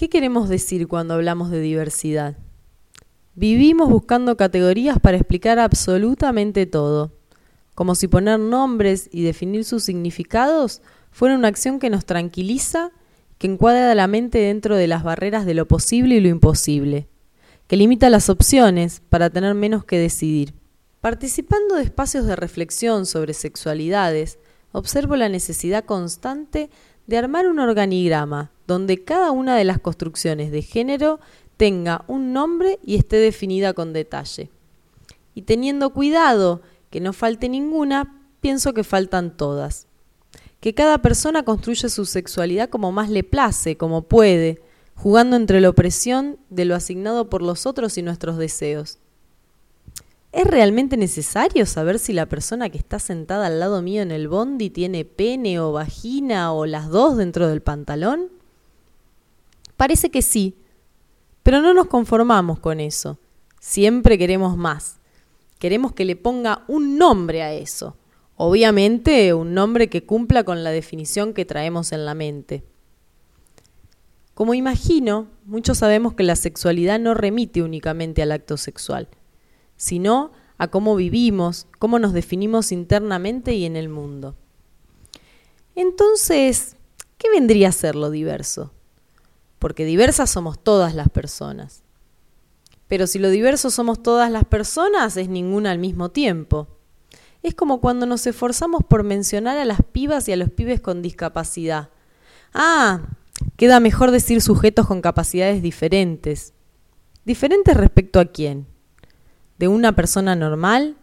[0.00, 2.38] ¿Qué queremos decir cuando hablamos de diversidad?
[3.34, 7.12] Vivimos buscando categorías para explicar absolutamente todo,
[7.74, 10.80] como si poner nombres y definir sus significados
[11.10, 12.92] fuera una acción que nos tranquiliza,
[13.36, 17.06] que encuadra la mente dentro de las barreras de lo posible y lo imposible,
[17.66, 20.54] que limita las opciones para tener menos que decidir.
[21.02, 24.38] Participando de espacios de reflexión sobre sexualidades,
[24.72, 26.70] observo la necesidad constante
[27.06, 31.18] de armar un organigrama donde cada una de las construcciones de género
[31.56, 34.48] tenga un nombre y esté definida con detalle.
[35.34, 39.88] Y teniendo cuidado que no falte ninguna, pienso que faltan todas.
[40.60, 44.62] Que cada persona construya su sexualidad como más le place, como puede,
[44.94, 48.98] jugando entre la opresión de lo asignado por los otros y nuestros deseos.
[50.30, 54.28] ¿Es realmente necesario saber si la persona que está sentada al lado mío en el
[54.28, 58.39] bondi tiene pene o vagina o las dos dentro del pantalón?
[59.80, 60.58] Parece que sí,
[61.42, 63.18] pero no nos conformamos con eso.
[63.60, 65.00] Siempre queremos más.
[65.58, 67.96] Queremos que le ponga un nombre a eso.
[68.36, 72.62] Obviamente un nombre que cumpla con la definición que traemos en la mente.
[74.34, 79.08] Como imagino, muchos sabemos que la sexualidad no remite únicamente al acto sexual
[79.76, 84.36] sino a cómo vivimos, cómo nos definimos internamente y en el mundo.
[85.74, 86.76] Entonces,
[87.16, 88.74] ¿qué vendría a ser lo diverso?
[89.60, 91.84] Porque diversas somos todas las personas.
[92.88, 96.66] Pero si lo diverso somos todas las personas, es ninguna al mismo tiempo.
[97.44, 101.00] Es como cuando nos esforzamos por mencionar a las pibas y a los pibes con
[101.02, 101.90] discapacidad.
[102.52, 103.02] Ah,
[103.56, 106.54] queda mejor decir sujetos con capacidades diferentes.
[107.24, 108.66] ¿Diferentes respecto a quién?
[109.60, 110.96] de una persona normal?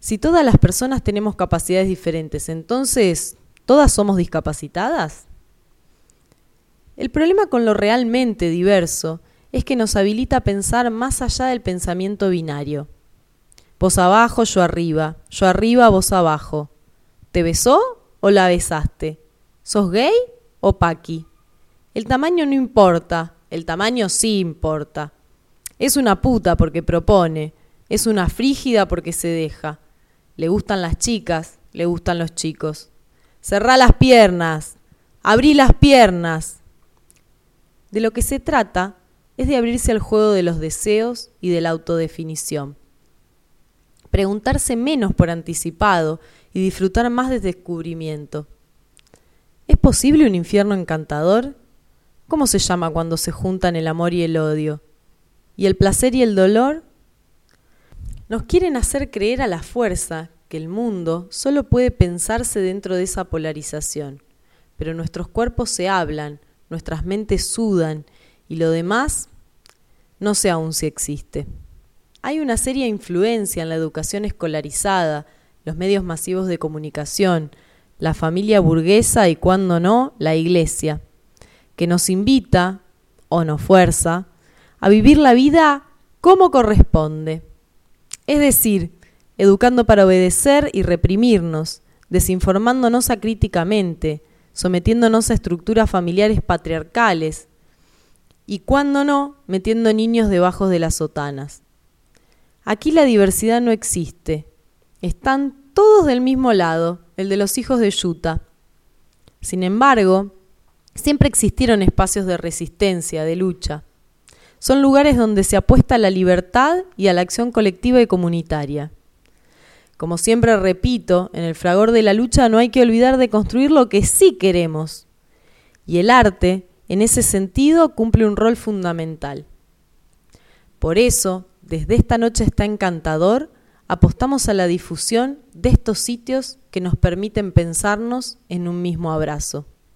[0.00, 5.26] Si todas las personas tenemos capacidades diferentes, entonces, ¿todas somos discapacitadas?
[6.96, 11.60] El problema con lo realmente diverso es que nos habilita a pensar más allá del
[11.60, 12.88] pensamiento binario.
[13.78, 16.70] Vos abajo, yo arriba, yo arriba, vos abajo.
[17.32, 17.80] ¿Te besó
[18.20, 19.20] o la besaste?
[19.62, 20.12] ¿Sos gay
[20.60, 21.26] o paqui?
[21.94, 25.12] El tamaño no importa, el tamaño sí importa.
[25.78, 27.52] Es una puta porque propone.
[27.88, 29.80] Es una frígida porque se deja.
[30.36, 32.90] Le gustan las chicas, le gustan los chicos.
[33.40, 34.76] Cerrá las piernas,
[35.22, 36.61] abrí las piernas.
[37.92, 38.96] De lo que se trata
[39.36, 42.76] es de abrirse al juego de los deseos y de la autodefinición.
[44.10, 46.18] Preguntarse menos por anticipado
[46.52, 48.48] y disfrutar más de descubrimiento.
[49.68, 51.54] ¿Es posible un infierno encantador?
[52.28, 54.82] ¿Cómo se llama cuando se juntan el amor y el odio?
[55.54, 56.82] ¿Y el placer y el dolor?
[58.28, 63.02] Nos quieren hacer creer a la fuerza que el mundo solo puede pensarse dentro de
[63.02, 64.22] esa polarización,
[64.76, 66.40] pero nuestros cuerpos se hablan,
[66.72, 68.04] nuestras mentes sudan
[68.48, 69.28] y lo demás
[70.18, 71.46] no sé aún si existe.
[72.22, 75.26] Hay una seria influencia en la educación escolarizada,
[75.64, 77.50] los medios masivos de comunicación,
[77.98, 81.00] la familia burguesa y, cuando no, la iglesia,
[81.74, 82.82] que nos invita,
[83.28, 84.26] o nos fuerza,
[84.78, 85.84] a vivir la vida
[86.20, 87.42] como corresponde.
[88.26, 88.92] Es decir,
[89.38, 97.48] educando para obedecer y reprimirnos, desinformándonos acríticamente, sometiéndonos a estructuras familiares patriarcales
[98.46, 101.62] y, cuando no, metiendo niños debajo de las sotanas.
[102.64, 104.46] Aquí la diversidad no existe.
[105.00, 108.42] Están todos del mismo lado, el de los hijos de Yuta.
[109.40, 110.34] Sin embargo,
[110.94, 113.84] siempre existieron espacios de resistencia, de lucha.
[114.58, 118.92] Son lugares donde se apuesta a la libertad y a la acción colectiva y comunitaria.
[120.02, 123.70] Como siempre repito, en el fragor de la lucha no hay que olvidar de construir
[123.70, 125.06] lo que sí queremos.
[125.86, 129.46] Y el arte, en ese sentido, cumple un rol fundamental.
[130.80, 133.52] Por eso, desde esta noche está encantador,
[133.86, 139.68] apostamos a la difusión de estos sitios que nos permiten pensarnos en un mismo abrazo.